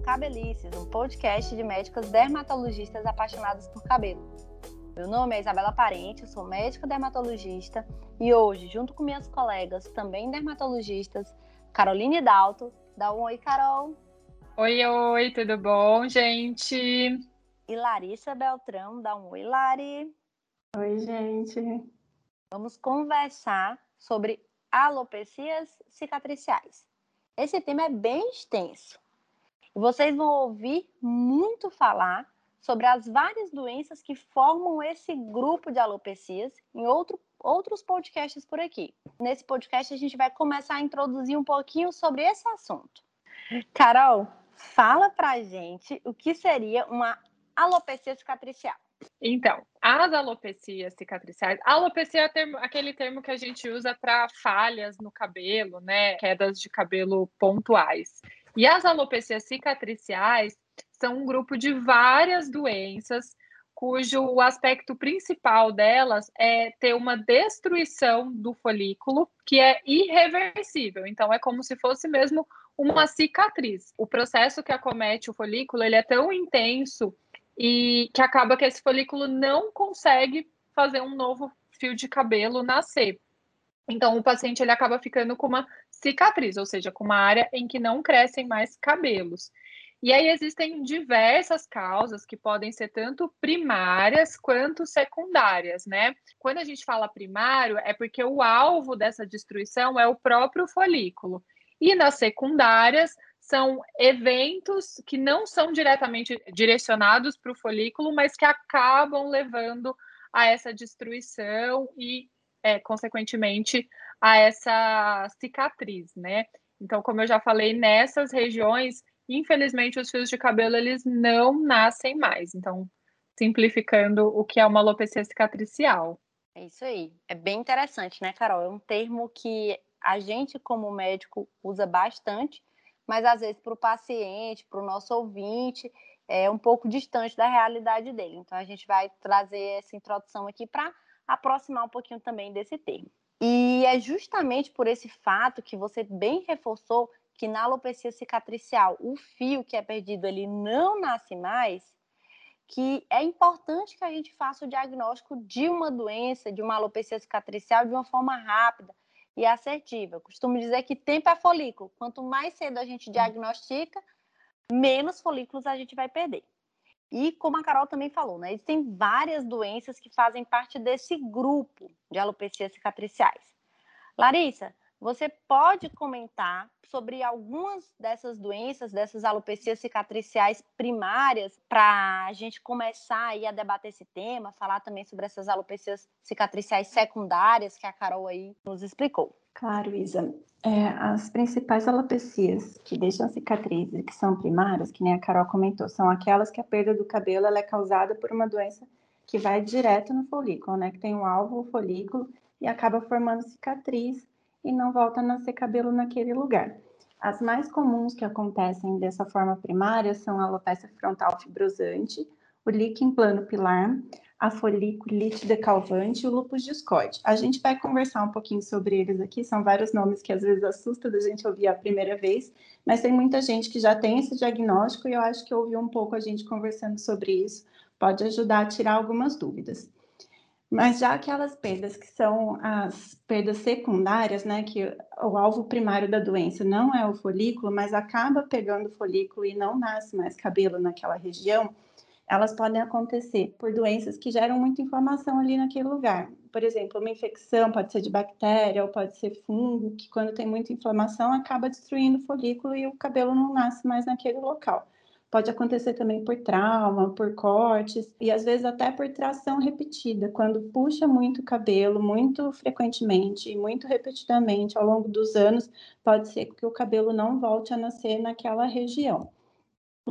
[0.00, 4.20] Cabelices, um podcast de médicas dermatologistas apaixonadas por cabelo.
[4.96, 7.86] Meu nome é Isabela Parente, sou médica dermatologista
[8.18, 11.34] e hoje, junto com minhas colegas, também dermatologistas,
[11.72, 13.94] Caroline Dalto, dá um oi, Carol.
[14.56, 17.20] Oi, oi, tudo bom, gente?
[17.68, 20.14] E Larissa Beltrão, dá um oi, Lari.
[20.76, 21.60] Oi, gente.
[22.50, 26.84] Vamos conversar sobre alopecias cicatriciais.
[27.36, 28.98] Esse tema é bem extenso.
[29.74, 32.26] Vocês vão ouvir muito falar
[32.60, 38.60] sobre as várias doenças que formam esse grupo de alopecias em outro, outros podcasts por
[38.60, 38.92] aqui.
[39.18, 43.02] Nesse podcast, a gente vai começar a introduzir um pouquinho sobre esse assunto.
[43.72, 47.18] Carol, fala pra gente o que seria uma
[47.56, 48.76] alopecia cicatricial.
[49.20, 54.98] Então, as alopecias cicatriciais, alopecia é termo, aquele termo que a gente usa para falhas
[54.98, 56.16] no cabelo, né?
[56.16, 58.20] Quedas de cabelo pontuais.
[58.60, 60.54] E as alopecias cicatriciais
[61.00, 63.34] são um grupo de várias doenças
[63.74, 71.06] cujo aspecto principal delas é ter uma destruição do folículo que é irreversível.
[71.06, 73.94] Então, é como se fosse mesmo uma cicatriz.
[73.96, 77.16] O processo que acomete o folículo ele é tão intenso
[77.56, 83.18] e que acaba que esse folículo não consegue fazer um novo fio de cabelo nascer.
[83.90, 87.66] Então, o paciente ele acaba ficando com uma cicatriz, ou seja, com uma área em
[87.66, 89.50] que não crescem mais cabelos.
[90.02, 96.14] E aí existem diversas causas que podem ser tanto primárias quanto secundárias, né?
[96.38, 101.44] Quando a gente fala primário, é porque o alvo dessa destruição é o próprio folículo.
[101.78, 108.44] E nas secundárias, são eventos que não são diretamente direcionados para o folículo, mas que
[108.44, 109.94] acabam levando
[110.32, 112.28] a essa destruição e,
[112.62, 113.88] é, consequentemente,
[114.20, 116.44] a essa cicatriz, né?
[116.80, 122.16] Então, como eu já falei, nessas regiões, infelizmente, os fios de cabelo eles não nascem
[122.16, 122.54] mais.
[122.54, 122.88] Então,
[123.38, 126.18] simplificando o que é uma alopecia cicatricial.
[126.54, 127.12] É isso aí.
[127.28, 128.62] É bem interessante, né, Carol?
[128.62, 132.62] É um termo que a gente, como médico, usa bastante
[133.10, 135.92] mas às vezes para o paciente, para o nosso ouvinte,
[136.28, 138.36] é um pouco distante da realidade dele.
[138.36, 140.94] Então a gente vai trazer essa introdução aqui para
[141.32, 143.10] aproximar um pouquinho também desse termo.
[143.40, 149.16] E é justamente por esse fato que você bem reforçou que na alopecia cicatricial o
[149.16, 151.82] fio que é perdido ele não nasce mais,
[152.68, 157.18] que é importante que a gente faça o diagnóstico de uma doença, de uma alopecia
[157.18, 158.94] cicatricial de uma forma rápida,
[159.36, 160.16] e assertiva.
[160.16, 161.90] Eu costumo dizer que tempo é folículo.
[161.96, 164.02] Quanto mais cedo a gente diagnostica,
[164.70, 166.44] menos folículos a gente vai perder.
[167.10, 171.90] E como a Carol também falou, né, existem várias doenças que fazem parte desse grupo
[172.10, 173.42] de alopecias cicatriciais.
[174.16, 182.60] Larissa, você pode comentar sobre algumas dessas doenças, dessas alopecias cicatriciais primárias, para a gente
[182.60, 187.92] começar aí a debater esse tema, falar também sobre essas alopecias cicatriciais secundárias que a
[187.92, 189.34] Carol aí nos explicou.
[189.54, 190.34] Claro, Isa.
[190.62, 195.88] É, as principais alopecias que deixam cicatrizes, que são primárias, que nem a Carol comentou,
[195.88, 198.86] são aquelas que a perda do cabelo é causada por uma doença
[199.26, 200.90] que vai direto no folículo, né?
[200.90, 202.28] Que tem um alvo, o folículo,
[202.60, 204.28] e acaba formando cicatriz
[204.64, 206.76] e não volta a nascer cabelo naquele lugar.
[207.20, 212.26] As mais comuns que acontecem dessa forma primária são a alopecia frontal fibrosante,
[212.64, 213.98] o líquen plano pilar,
[214.38, 217.20] a foliculite decalvante e o lúpus discoide.
[217.22, 220.64] A gente vai conversar um pouquinho sobre eles aqui, são vários nomes que às vezes
[220.64, 222.50] assusta da gente ouvir a primeira vez,
[222.86, 225.88] mas tem muita gente que já tem esse diagnóstico e eu acho que ouvir um
[225.88, 227.66] pouco a gente conversando sobre isso
[227.98, 229.90] pode ajudar a tirar algumas dúvidas.
[230.70, 234.84] Mas já aquelas perdas que são as perdas secundárias, né, que
[235.20, 239.56] o alvo primário da doença não é o folículo, mas acaba pegando o folículo e
[239.56, 241.74] não nasce mais cabelo naquela região,
[242.28, 246.30] elas podem acontecer por doenças que geram muita inflamação ali naquele lugar.
[246.52, 250.46] Por exemplo, uma infecção pode ser de bactéria ou pode ser fungo, que quando tem
[250.46, 254.86] muita inflamação acaba destruindo o folículo e o cabelo não nasce mais naquele local.
[255.30, 260.60] Pode acontecer também por trauma, por cortes e às vezes até por tração repetida, quando
[260.72, 265.70] puxa muito o cabelo, muito frequentemente, muito repetidamente ao longo dos anos,
[266.02, 269.30] pode ser que o cabelo não volte a nascer naquela região.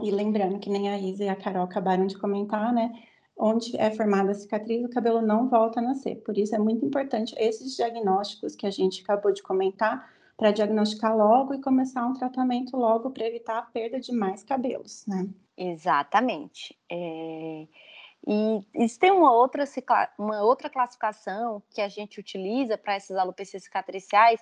[0.01, 2.89] E lembrando que nem a Isa e a Carol acabaram de comentar, né?
[3.35, 6.15] Onde é formada a cicatriz, o cabelo não volta a nascer.
[6.23, 11.15] Por isso é muito importante esses diagnósticos que a gente acabou de comentar para diagnosticar
[11.15, 15.27] logo e começar um tratamento logo para evitar a perda de mais cabelos, né?
[15.57, 16.79] Exatamente.
[16.89, 17.67] É...
[18.25, 19.65] E existe uma outra,
[20.17, 24.39] uma outra classificação que a gente utiliza para essas alopecias cicatriciais,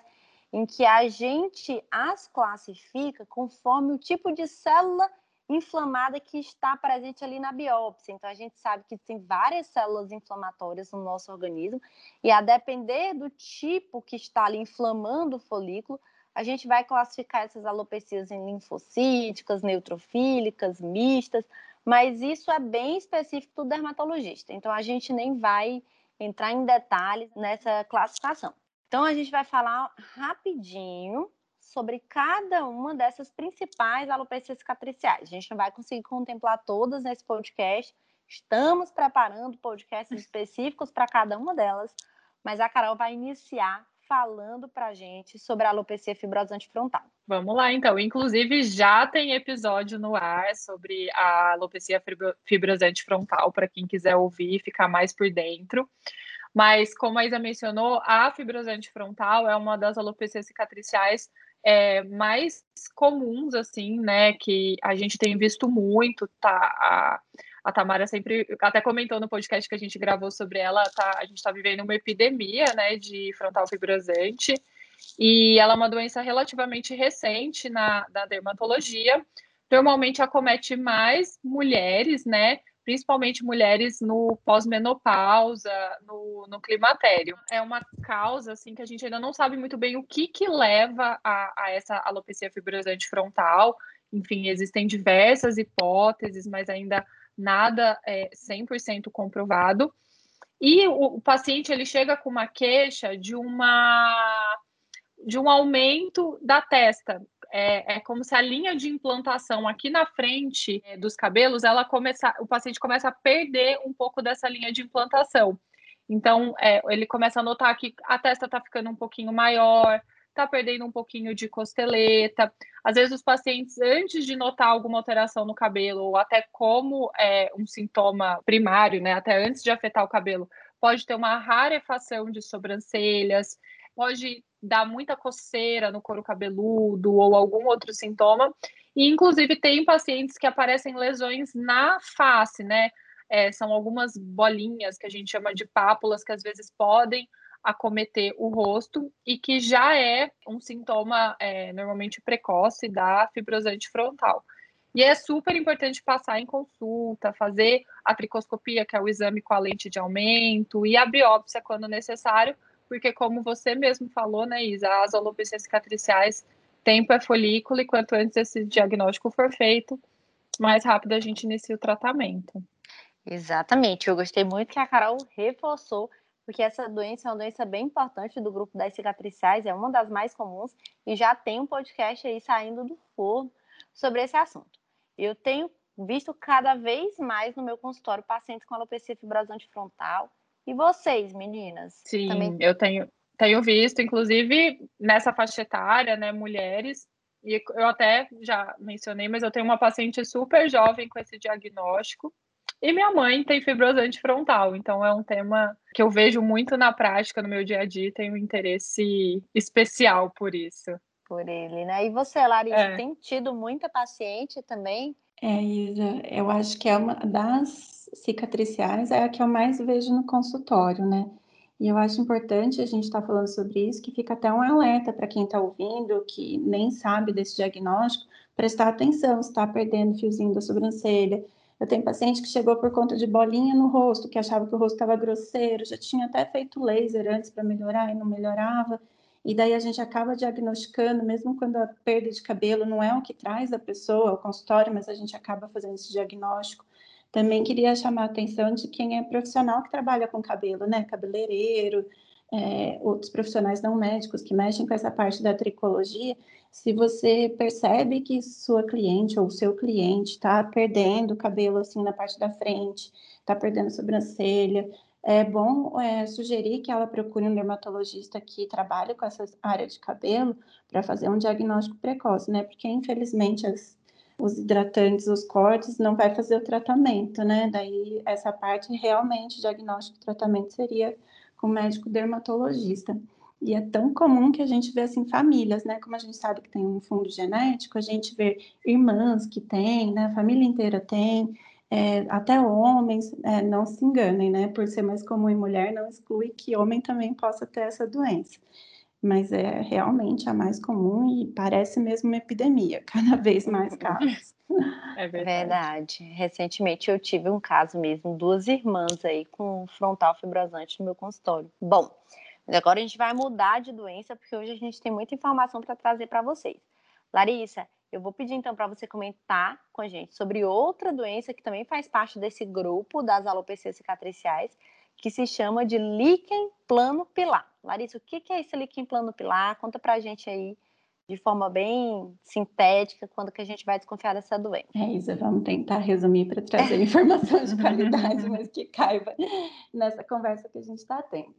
[0.54, 5.10] em que a gente as classifica conforme o tipo de célula
[5.50, 8.12] inflamada que está presente ali na biópsia.
[8.12, 11.82] Então, a gente sabe que tem várias células inflamatórias no nosso organismo,
[12.24, 16.00] e a depender do tipo que está ali inflamando o folículo,
[16.36, 21.46] a gente vai classificar essas alopecias em linfocíticas, neutrofílicas, mistas,
[21.84, 24.54] mas isso é bem específico do dermatologista.
[24.54, 25.82] Então, a gente nem vai
[26.20, 28.54] entrar em detalhes nessa classificação.
[28.88, 31.32] Então, a gente vai falar rapidinho
[31.68, 35.24] sobre cada uma dessas principais alopecias cicatriciais.
[35.24, 37.94] A gente não vai conseguir contemplar todas nesse podcast.
[38.28, 41.94] Estamos preparando podcasts específicos para cada uma delas,
[42.44, 47.04] mas a Carol vai iniciar falando para a gente sobre a alopecia fibrosante frontal.
[47.28, 48.00] Vamos lá, então.
[48.00, 52.02] Inclusive, já tem episódio no ar sobre a alopecia
[52.46, 55.90] fibrosante frontal, para quem quiser ouvir e ficar mais por dentro.
[56.54, 61.30] Mas, como a Isa mencionou, a fibrosante frontal é uma das alopecias cicatriciais
[61.68, 62.64] é, mais
[62.96, 66.50] comuns, assim, né, que a gente tem visto muito, tá?
[66.50, 67.22] A,
[67.62, 71.18] a Tamara sempre até comentou no podcast que a gente gravou sobre ela, tá?
[71.18, 74.54] A gente está vivendo uma epidemia, né, de frontal fibrosante,
[75.20, 79.22] e ela é uma doença relativamente recente na, na dermatologia.
[79.70, 82.62] Normalmente acomete mais mulheres, né?
[82.88, 85.70] Principalmente mulheres no pós-menopausa,
[86.06, 87.38] no, no, climatério.
[87.52, 90.48] É uma causa assim que a gente ainda não sabe muito bem o que, que
[90.48, 93.76] leva a, a essa alopecia fibrosante frontal.
[94.14, 97.06] Enfim, existem diversas hipóteses, mas ainda
[97.38, 99.94] nada é 100% comprovado.
[100.62, 104.58] E o, o paciente ele chega com uma queixa de uma
[105.26, 110.06] de um aumento da testa é, é, como se a linha de implantação aqui na
[110.06, 114.72] frente é, dos cabelos, ela começa, o paciente começa a perder um pouco dessa linha
[114.72, 115.60] de implantação.
[116.10, 120.48] Então, é, ele começa a notar que a testa está ficando um pouquinho maior, está
[120.48, 122.54] perdendo um pouquinho de costeleta.
[122.84, 127.52] Às vezes, os pacientes, antes de notar alguma alteração no cabelo, ou até como é,
[127.58, 130.48] um sintoma primário, né, até antes de afetar o cabelo,
[130.80, 133.58] pode ter uma rarefação de sobrancelhas,
[133.96, 138.54] pode dar muita coceira no couro cabeludo ou algum outro sintoma.
[138.96, 142.90] E, inclusive, tem pacientes que aparecem lesões na face, né?
[143.30, 147.28] É, são algumas bolinhas que a gente chama de pápulas que às vezes podem
[147.64, 154.44] acometer o rosto e que já é um sintoma é, normalmente precoce da fibrosante frontal.
[154.96, 159.54] E é super importante passar em consulta, fazer a tricoscopia, que é o exame com
[159.54, 162.56] a lente de aumento, e a biópsia quando necessário,
[162.88, 166.46] porque como você mesmo falou, né, Isa, as alopecias cicatriciais,
[166.84, 170.00] tempo é folículo, e quanto antes esse diagnóstico for feito,
[170.60, 172.64] mais rápido a gente inicia o tratamento.
[173.26, 176.10] Exatamente, eu gostei muito que a Carol reforçou,
[176.46, 180.10] porque essa doença é uma doença bem importante do grupo das cicatriciais, é uma das
[180.10, 180.74] mais comuns,
[181.06, 183.52] e já tem um podcast aí saindo do forno
[183.94, 184.80] sobre esse assunto.
[185.18, 190.32] Eu tenho visto cada vez mais no meu consultório pacientes com alopecia fibrosante frontal,
[190.68, 192.02] e vocês, meninas?
[192.06, 192.58] Sim, também...
[192.60, 197.08] eu tenho, tenho visto, inclusive nessa faixa etária, né, mulheres,
[197.44, 202.34] e eu até já mencionei, mas eu tenho uma paciente super jovem com esse diagnóstico.
[202.82, 206.92] E minha mãe tem fibrosante frontal, então é um tema que eu vejo muito na
[206.92, 210.92] prática, no meu dia a dia, tenho um interesse especial por isso.
[211.28, 212.06] Por ele, né?
[212.06, 212.96] E você, Larissa, é.
[212.96, 215.16] tem tido muita paciente também?
[215.42, 220.14] É, Isa, eu acho que é uma das cicatriciais é a que eu mais vejo
[220.14, 221.30] no consultório, né?
[221.80, 224.62] E eu acho importante a gente estar tá falando sobre isso, que fica até um
[224.62, 230.18] alerta para quem está ouvindo, que nem sabe desse diagnóstico, prestar atenção se está perdendo
[230.18, 231.46] fiozinho da sobrancelha.
[231.80, 234.78] Eu tenho paciente que chegou por conta de bolinha no rosto, que achava que o
[234.80, 239.00] rosto estava grosseiro, já tinha até feito laser antes para melhorar e não melhorava.
[239.46, 243.22] E daí a gente acaba diagnosticando, mesmo quando a perda de cabelo não é o
[243.22, 246.84] que traz a pessoa ao consultório, mas a gente acaba fazendo esse diagnóstico.
[247.32, 251.04] Também queria chamar a atenção de quem é profissional que trabalha com cabelo, né?
[251.04, 252.06] Cabeleireiro,
[252.52, 256.36] é, outros profissionais não médicos que mexem com essa parte da tricologia.
[256.72, 262.40] Se você percebe que sua cliente ou seu cliente está perdendo cabelo assim na parte
[262.40, 264.90] da frente, está perdendo sobrancelha,
[265.24, 270.00] é bom é, sugerir que ela procure um dermatologista que trabalhe com essa área de
[270.00, 270.56] cabelo
[270.90, 272.64] para fazer um diagnóstico precoce, né?
[272.64, 273.97] Porque infelizmente as
[274.40, 277.70] os hidratantes, os cortes, não vai fazer o tratamento, né?
[277.72, 281.18] Daí essa parte realmente, diagnóstico e tratamento seria
[281.58, 283.20] com o médico dermatologista.
[283.60, 286.00] E é tão comum que a gente vê assim famílias, né?
[286.00, 290.14] Como a gente sabe que tem um fundo genético, a gente vê irmãs que têm,
[290.14, 290.26] né?
[290.26, 291.58] A família inteira tem,
[291.90, 294.68] é, até homens, é, não se enganem, né?
[294.68, 298.60] Por ser mais comum em mulher, não exclui que homem também possa ter essa doença.
[299.28, 304.56] Mas é realmente a mais comum e parece mesmo uma epidemia, cada vez mais casos.
[305.16, 305.46] É verdade.
[305.46, 306.24] verdade.
[306.24, 311.72] Recentemente eu tive um caso mesmo, duas irmãs aí com frontal fibrosante no meu consultório.
[311.82, 312.10] Bom,
[312.68, 315.96] agora a gente vai mudar de doença, porque hoje a gente tem muita informação para
[315.96, 316.78] trazer para vocês.
[317.34, 321.62] Larissa, eu vou pedir então para você comentar com a gente sobre outra doença que
[321.62, 324.78] também faz parte desse grupo das alopecias cicatriciais,
[325.18, 327.68] que se chama de líquen plano pilar.
[327.88, 329.78] Larissa, o que é esse líquen plano pilar?
[329.78, 330.78] Conta para a gente aí
[331.30, 334.88] de forma bem sintética quando que a gente vai desconfiar dessa doença.
[334.96, 339.34] É isso, vamos tentar resumir para trazer informações de qualidade, mas que caiba
[339.94, 341.54] nessa conversa que a gente está tendo.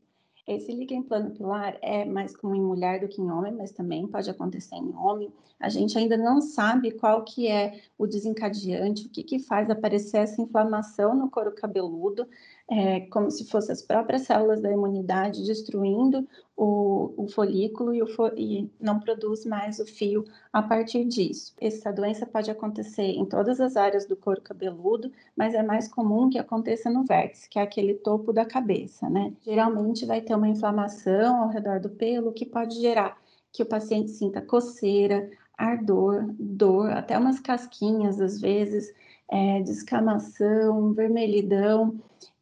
[0.46, 4.06] Esse líquen plano pilar é mais comum em mulher do que em homem, mas também
[4.06, 5.30] pode acontecer em homem.
[5.60, 10.18] A gente ainda não sabe qual que é o desencadeante, o que, que faz aparecer
[10.18, 12.26] essa inflamação no couro cabeludo
[12.70, 18.06] é, como se fossem as próprias células da imunidade destruindo o, o folículo e, o
[18.06, 21.54] fo e, não produz mais o fio a partir disso.
[21.60, 26.28] Essa doença pode acontecer em todas as áreas do couro cabeludo, mas é mais comum
[26.28, 29.32] que aconteça no vértice, que é aquele topo da cabeça, né?
[29.40, 33.16] Geralmente vai ter uma inflamação ao redor do pelo que pode gerar
[33.50, 38.94] que o paciente sinta coceira, ardor, dor, até umas casquinhas às vezes,
[39.30, 41.98] é, descamação, vermelhidão.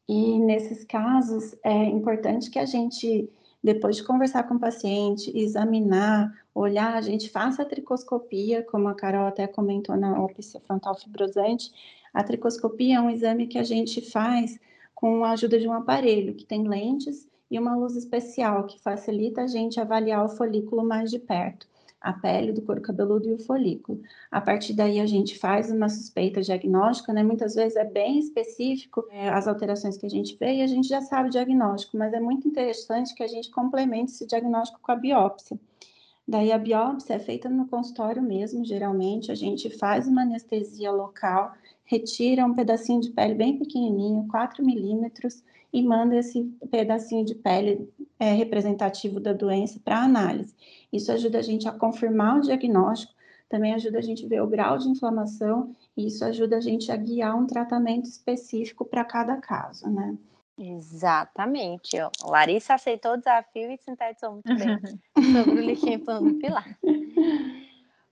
[0.08, 3.28] E nesses casos é importante que a gente,
[3.62, 8.94] depois de conversar com o paciente, examinar, olhar, a gente faça a tricoscopia, como a
[8.94, 11.72] Carol até comentou na ópsia frontal fibrosante.
[12.14, 14.58] A tricoscopia é um exame que a gente faz
[14.94, 19.42] com a ajuda de um aparelho que tem lentes e uma luz especial que facilita
[19.42, 21.66] a gente avaliar o folículo mais de perto
[22.00, 24.00] a pele do couro cabeludo e o folículo.
[24.30, 27.22] A partir daí a gente faz uma suspeita diagnóstica, né?
[27.22, 30.88] Muitas vezes é bem específico é, as alterações que a gente vê e a gente
[30.88, 34.92] já sabe o diagnóstico, mas é muito interessante que a gente complemente esse diagnóstico com
[34.92, 35.58] a biópsia.
[36.28, 41.52] Daí a biópsia é feita no consultório mesmo, geralmente a gente faz uma anestesia local,
[41.84, 47.88] retira um pedacinho de pele bem pequenininho, 4 milímetros, e manda esse pedacinho de pele
[48.18, 50.54] é, representativo da doença para análise.
[50.92, 53.14] Isso ajuda a gente a confirmar o diagnóstico,
[53.48, 56.90] também ajuda a gente a ver o grau de inflamação, e isso ajuda a gente
[56.90, 60.16] a guiar um tratamento específico para cada caso, né?
[60.58, 62.00] Exatamente.
[62.00, 62.10] Ó.
[62.24, 64.78] Larissa aceitou o desafio e sintetizou muito bem
[65.32, 66.78] sobre o plano pilar.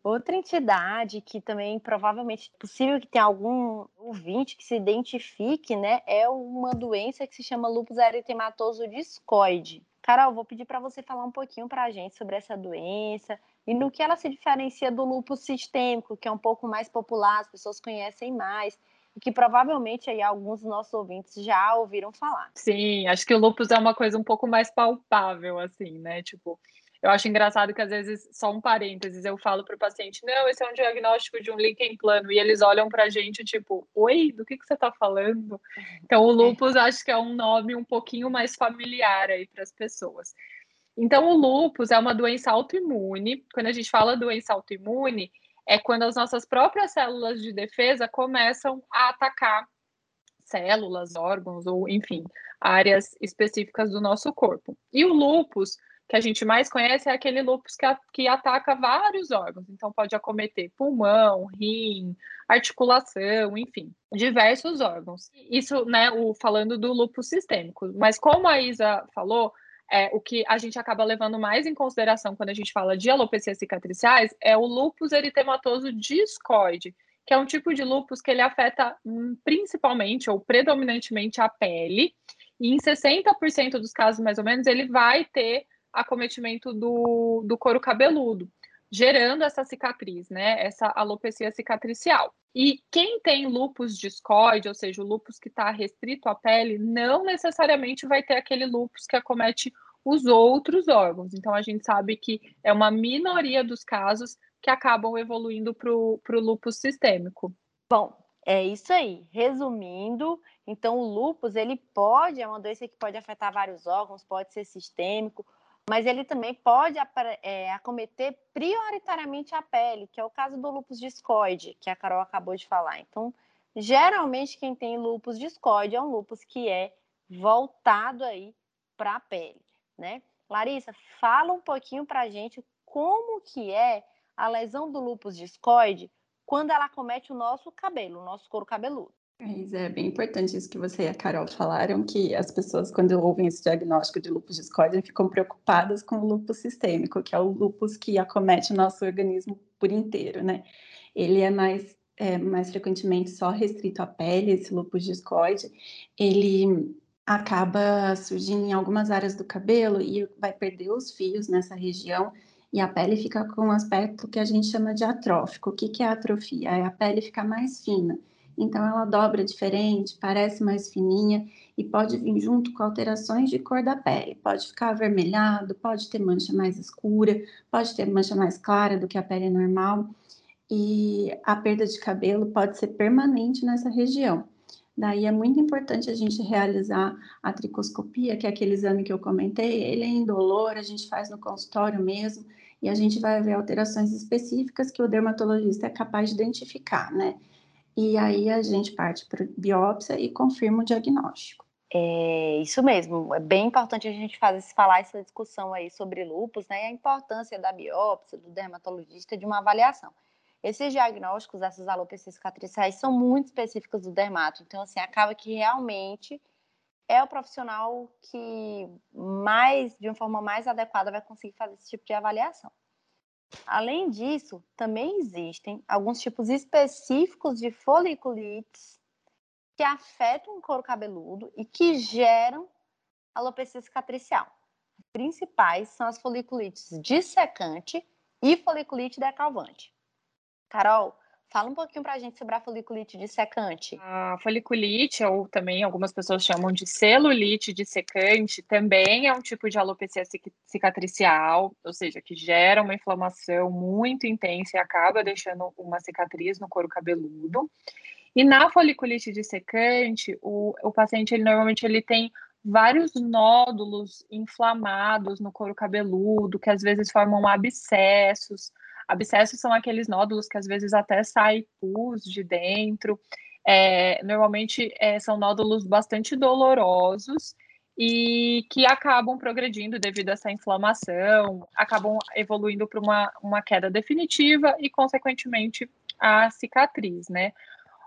[0.03, 6.03] Outra entidade que também provavelmente é possível que tenha algum ouvinte que se identifique, né,
[6.07, 9.83] é uma doença que se chama lúpus eritematoso discoide.
[10.03, 13.73] Carol, vou pedir para você falar um pouquinho para a gente sobre essa doença e
[13.73, 17.49] no que ela se diferencia do lúpus sistêmico, que é um pouco mais popular, as
[17.49, 18.79] pessoas conhecem mais
[19.21, 22.51] que provavelmente aí alguns dos nossos ouvintes já ouviram falar.
[22.55, 26.23] Sim, acho que o lúpus é uma coisa um pouco mais palpável, assim, né?
[26.23, 26.59] Tipo,
[27.05, 30.49] eu acho engraçado que às vezes, só um parênteses, eu falo para o paciente, não,
[30.49, 33.87] esse é um diagnóstico de um líquen plano, e eles olham para a gente, tipo,
[33.95, 35.61] oi, do que, que você está falando?
[36.03, 39.71] Então, o lúpus acho que é um nome um pouquinho mais familiar aí para as
[39.71, 40.35] pessoas.
[40.97, 43.45] Então, o lúpus é uma doença autoimune.
[43.53, 45.31] Quando a gente fala doença autoimune,
[45.67, 49.67] é quando as nossas próprias células de defesa começam a atacar
[50.45, 52.25] células, órgãos ou, enfim,
[52.61, 54.77] áreas específicas do nosso corpo.
[54.93, 55.77] E o lúpus
[56.09, 59.69] que a gente mais conhece é aquele lúpus que, que ataca vários órgãos.
[59.71, 62.15] Então, pode acometer pulmão, rim,
[62.47, 65.31] articulação, enfim, diversos órgãos.
[65.51, 67.91] Isso, né, o, falando do lúpus sistêmico.
[67.95, 69.53] Mas, como a Isa falou,
[69.91, 73.11] é, o que a gente acaba levando mais em consideração quando a gente fala de
[73.11, 76.95] alopecias cicatriciais é o lúpus eritematoso discoide,
[77.27, 82.15] que é um tipo de lúpus que ele afeta hum, principalmente ou predominantemente a pele,
[82.61, 87.81] e em 60% dos casos, mais ou menos, ele vai ter acometimento do, do couro
[87.81, 88.49] cabeludo,
[88.91, 90.65] gerando essa cicatriz, né?
[90.65, 92.35] Essa alopecia cicatricial.
[92.55, 97.25] E quem tem lúpus discoide, ou seja, o lúpus que está restrito à pele, não
[97.25, 99.73] necessariamente vai ter aquele lúpus que acomete
[100.05, 101.35] os outros órgãos.
[101.35, 106.21] Então, a gente sabe que é uma minoria dos casos que acabam evoluindo para o
[106.29, 107.53] lúpus sistêmico.
[107.91, 109.27] Bom, é isso aí.
[109.33, 114.53] Resumindo, então o lúpus ele pode é uma doença que pode afetar vários órgãos, pode
[114.53, 115.45] ser sistêmico,
[115.89, 116.97] mas ele também pode
[117.43, 122.21] é, acometer prioritariamente a pele, que é o caso do lúpus discoide, que a Carol
[122.21, 123.01] acabou de falar.
[123.01, 123.35] Então,
[123.77, 126.95] geralmente quem tem lúpus discoide é um lúpus que é
[127.29, 128.55] voltado aí
[128.97, 129.61] para a pele,
[129.99, 130.23] né?
[130.49, 134.05] Larissa, fala um pouquinho para a gente como que é
[134.37, 136.11] a lesão do lúpus discoide
[136.47, 139.15] quando ela acomete o nosso cabelo, o nosso couro cabeludo.
[139.39, 143.49] É, bem importante isso que você e a Carol falaram, que as pessoas, quando ouvem
[143.49, 147.97] esse diagnóstico de lúpus discoide, ficam preocupadas com o lúpus sistêmico, que é o lúpus
[147.97, 150.63] que acomete o nosso organismo por inteiro, né?
[151.15, 155.71] Ele é mais, é, mais frequentemente só restrito à pele, esse lúpus discoide.
[156.19, 162.33] Ele acaba surgindo em algumas áreas do cabelo e vai perder os fios nessa região
[162.73, 165.71] e a pele fica com um aspecto que a gente chama de atrófico.
[165.71, 166.71] O que, que é atrofia?
[166.71, 168.19] É a pele ficar mais fina
[168.57, 171.47] então ela dobra diferente, parece mais fininha
[171.77, 174.37] e pode vir junto com alterações de cor da pele.
[174.37, 179.19] Pode ficar avermelhado, pode ter mancha mais escura, pode ter mancha mais clara do que
[179.19, 180.09] a pele normal.
[180.71, 184.45] E a perda de cabelo pode ser permanente nessa região.
[184.97, 189.19] Daí é muito importante a gente realizar a tricoscopia, que é aquele exame que eu
[189.19, 189.83] comentei.
[189.83, 192.45] Ele é indolor, a gente faz no consultório mesmo,
[192.81, 197.35] e a gente vai ver alterações específicas que o dermatologista é capaz de identificar, né?
[197.97, 201.65] E aí a gente parte para biópsia e confirma o diagnóstico.
[201.93, 206.67] É isso mesmo, é bem importante a gente fazer, falar essa discussão aí sobre lupus,
[206.67, 210.13] né, e a importância da biópsia, do dermatologista, de uma avaliação.
[210.61, 216.43] Esses diagnósticos, essas alopecias cicatriciais, são muito específicos do dermato, então, assim, acaba que realmente
[217.07, 222.05] é o profissional que mais, de uma forma mais adequada, vai conseguir fazer esse tipo
[222.05, 222.73] de avaliação.
[223.67, 229.01] Além disso, também existem alguns tipos específicos de foliculites
[229.77, 232.69] que afetam o couro cabeludo e que geram
[233.35, 234.47] alopecia cicatricial.
[234.99, 238.07] As principais são as foliculites dissecante
[238.41, 239.93] e foliculite decalvante.
[240.69, 241.19] Carol,
[241.55, 243.97] Fala um pouquinho para a gente sobre a foliculite dissecante.
[244.03, 249.79] A foliculite, ou também algumas pessoas chamam de celulite dissecante, também é um tipo de
[249.79, 250.25] alopecia
[250.67, 256.69] cicatricial, ou seja, que gera uma inflamação muito intensa e acaba deixando uma cicatriz no
[256.69, 257.71] couro cabeludo.
[258.35, 262.33] E na foliculite dissecante, o, o paciente, ele normalmente ele tem
[262.65, 268.73] vários nódulos inflamados no couro cabeludo, que às vezes formam abscessos,
[269.09, 273.19] Abscessos são aqueles nódulos que às vezes até sai pus de dentro.
[273.67, 277.55] É, normalmente é, são nódulos bastante dolorosos
[277.97, 284.75] e que acabam progredindo devido a essa inflamação, acabam evoluindo para uma, uma queda definitiva
[284.81, 285.89] e, consequentemente,
[286.19, 287.53] a cicatriz, né?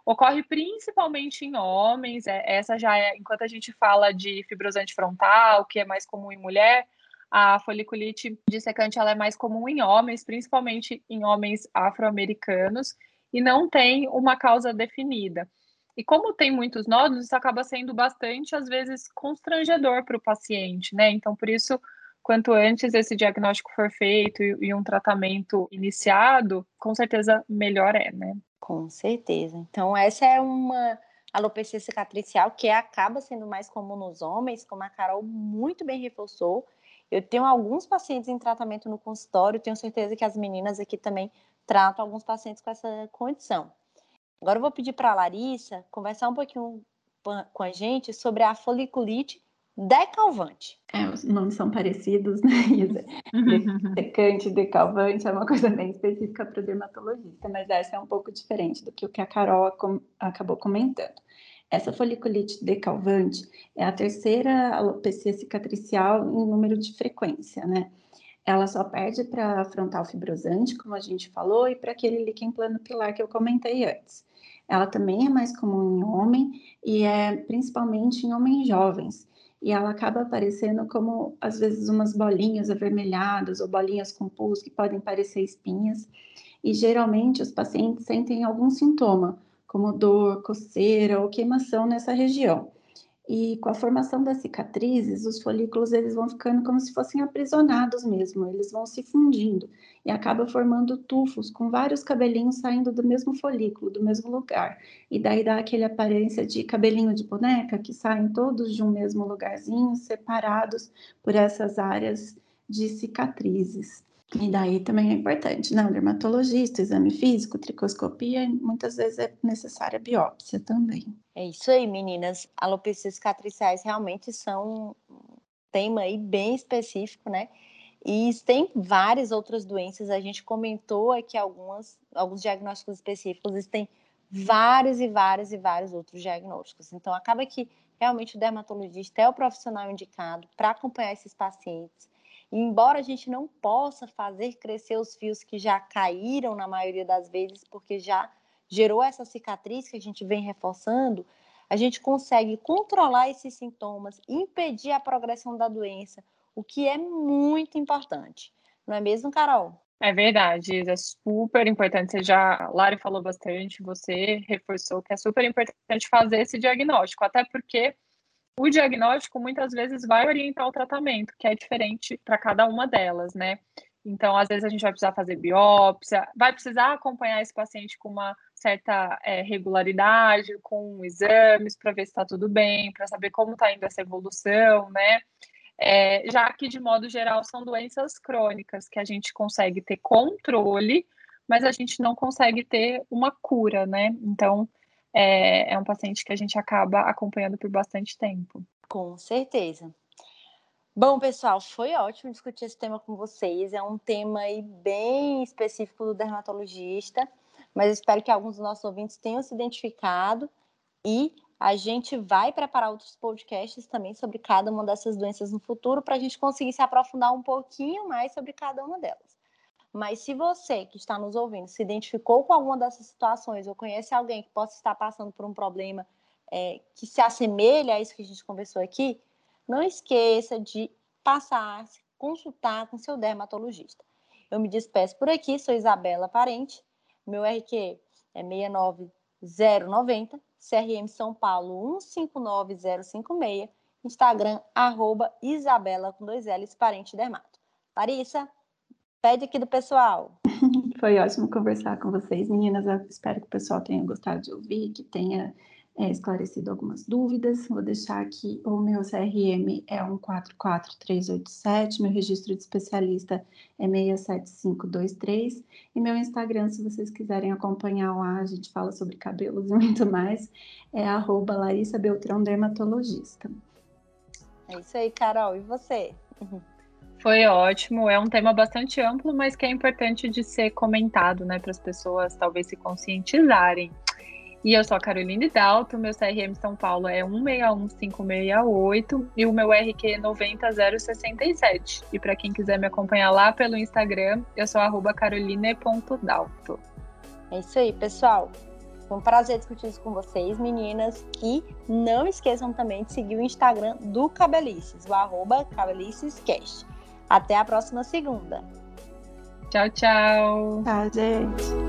[0.06, 5.66] Ocorre principalmente em homens, é, essa já é, enquanto a gente fala de fibrosante frontal,
[5.66, 6.88] que é mais comum em mulher,
[7.30, 12.96] a foliculite dissecante ela é mais comum em homens, principalmente em homens afro-americanos,
[13.34, 15.50] e não tem uma causa definida.
[15.96, 20.96] E como tem muitos nódulos, isso acaba sendo bastante, às vezes, constrangedor para o paciente,
[20.96, 21.10] né?
[21.10, 21.82] Então, por isso,
[22.22, 28.12] quanto antes esse diagnóstico for feito e, e um tratamento iniciado, com certeza melhor é,
[28.12, 28.36] né?
[28.60, 29.58] Com certeza.
[29.58, 31.00] Então, essa é uma
[31.34, 36.66] alopecia cicatricial que acaba sendo mais comum nos homens, como a Carol muito bem reforçou,
[37.10, 41.32] eu tenho alguns pacientes em tratamento no consultório, tenho certeza que as meninas aqui também
[41.66, 43.72] tratam alguns pacientes com essa condição.
[44.42, 46.82] Agora eu vou pedir para a Larissa conversar um pouquinho
[47.54, 49.42] com a gente sobre a foliculite
[49.78, 50.80] decalvante.
[50.92, 53.06] É, os nomes são parecidos, né, Isa?
[53.94, 58.32] Decante, decalvante é uma coisa bem específica para o dermatologista, mas essa é um pouco
[58.32, 59.72] diferente do que o que a Carol
[60.20, 61.22] acabou comentando.
[61.70, 67.92] Essa foliculite decalvante é a terceira alopecia cicatricial em número de frequência, né?
[68.46, 72.80] Ela só perde para frontal fibrosante, como a gente falou, e para aquele líquen plano
[72.80, 74.26] pilar que eu comentei antes.
[74.70, 76.52] Ela também é mais comum em homem
[76.86, 79.28] e é principalmente em homens jovens.
[79.62, 84.70] E ela acaba aparecendo como, às vezes, umas bolinhas avermelhadas ou bolinhas com pus que
[84.70, 86.08] podem parecer espinhas.
[86.64, 92.72] E geralmente os pacientes sentem algum sintoma, como dor, coceira ou queimação nessa região.
[93.30, 98.06] E com a formação das cicatrizes, os folículos eles vão ficando como se fossem aprisionados
[98.06, 99.70] mesmo, eles vão se fundindo
[100.06, 104.80] e acaba formando tufos com vários cabelinhos saindo do mesmo folículo, do mesmo lugar.
[105.12, 109.26] E daí dá aquele aparência de cabelinho de boneca que saem todos de um mesmo
[109.26, 110.90] lugarzinho, separados
[111.22, 112.38] por essas áreas
[112.70, 114.06] de cicatrizes.
[114.36, 115.86] E daí também é importante, né?
[115.86, 121.18] O dermatologista, exame físico, tricoscopia, muitas vezes é necessária biópsia também.
[121.34, 122.48] É isso aí, meninas.
[122.58, 125.38] Alopecias cicatriciais realmente são um
[125.72, 127.48] tema aí bem específico, né?
[128.06, 130.10] E tem várias outras doenças.
[130.10, 133.88] A gente comentou aqui algumas, alguns diagnósticos específicos, existem
[134.30, 136.92] vários e vários e vários outros diagnósticos.
[136.92, 142.10] Então, acaba que realmente o dermatologista é o profissional indicado para acompanhar esses pacientes
[142.52, 147.30] embora a gente não possa fazer crescer os fios que já caíram na maioria das
[147.30, 148.30] vezes, porque já
[148.68, 151.26] gerou essa cicatriz que a gente vem reforçando,
[151.70, 156.24] a gente consegue controlar esses sintomas, impedir a progressão da doença,
[156.56, 158.54] o que é muito importante.
[158.86, 159.74] Não é mesmo, Carol?
[160.00, 162.12] É verdade, é super importante.
[162.12, 167.26] Você já, a Lari falou bastante, você reforçou que é super importante fazer esse diagnóstico,
[167.26, 167.96] até porque
[168.60, 173.34] o diagnóstico muitas vezes vai orientar o tratamento, que é diferente para cada uma delas,
[173.34, 173.60] né?
[174.04, 178.10] Então, às vezes a gente vai precisar fazer biópsia, vai precisar acompanhar esse paciente com
[178.10, 183.52] uma certa é, regularidade, com exames para ver se está tudo bem, para saber como
[183.52, 185.20] está indo essa evolução, né?
[185.78, 191.06] É, já que, de modo geral, são doenças crônicas que a gente consegue ter controle,
[191.48, 194.16] mas a gente não consegue ter uma cura, né?
[194.22, 194.68] Então,
[195.14, 198.64] é, é um paciente que a gente acaba acompanhando por bastante tempo.
[198.88, 199.94] Com certeza.
[200.96, 203.72] Bom, pessoal, foi ótimo discutir esse tema com vocês.
[203.72, 204.42] É um tema
[204.82, 207.28] bem específico do dermatologista,
[207.74, 210.50] mas espero que alguns dos nossos ouvintes tenham se identificado
[211.06, 216.02] e a gente vai preparar outros podcasts também sobre cada uma dessas doenças no futuro
[216.02, 219.37] para a gente conseguir se aprofundar um pouquinho mais sobre cada uma delas.
[219.92, 224.14] Mas se você que está nos ouvindo se identificou com alguma dessas situações ou conhece
[224.14, 226.06] alguém que possa estar passando por um problema
[226.52, 229.20] é, que se assemelha a isso que a gente conversou aqui,
[229.68, 230.90] não esqueça de
[231.24, 231.86] passar,
[232.18, 234.04] consultar com seu dermatologista.
[234.50, 236.82] Eu me despeço por aqui, sou Isabela Parente,
[237.26, 238.00] meu RQ
[238.34, 243.70] é 69090, CRM São Paulo 159056,
[244.06, 247.60] Instagram arroba Isabela com dois L's, parente dermato.
[247.96, 248.50] Larissa,
[249.28, 250.40] pede aqui do pessoal.
[251.02, 252.86] Foi ótimo conversar com vocês, meninas.
[252.86, 255.54] Eu espero que o pessoal tenha gostado de ouvir, que tenha
[255.98, 257.68] é, esclarecido algumas dúvidas.
[257.68, 263.46] Vou deixar aqui o meu CRM é 144387, meu registro de especialista
[263.78, 265.62] é 67523
[265.94, 270.06] e meu Instagram, se vocês quiserem acompanhar lá, a gente fala sobre cabelos e muito
[270.06, 270.50] mais,
[270.94, 273.52] é arroba Larissa Beltrão Dermatologista.
[274.70, 275.58] É isso aí, Carol.
[275.58, 276.16] E você?
[277.20, 281.60] Foi ótimo, é um tema bastante amplo, mas que é importante de ser comentado, né,
[281.60, 283.92] para as pessoas talvez se conscientizarem.
[284.64, 289.72] E eu sou a Caroline Dalto, meu CRM São Paulo é 161568 e o meu
[289.72, 292.04] RQ é 90067.
[292.12, 294.82] E para quem quiser me acompanhar lá pelo Instagram, eu sou
[295.16, 296.80] caroline.dalto.
[297.52, 298.52] É isso aí, pessoal.
[299.08, 301.26] Foi um prazer discutir isso com vocês, meninas.
[301.42, 306.86] E não esqueçam também de seguir o Instagram do Cabelices, o arroba cabelicescast.
[307.30, 308.64] Até a próxima segunda.
[309.70, 310.84] Tchau, tchau.
[310.84, 311.87] Tchau, gente.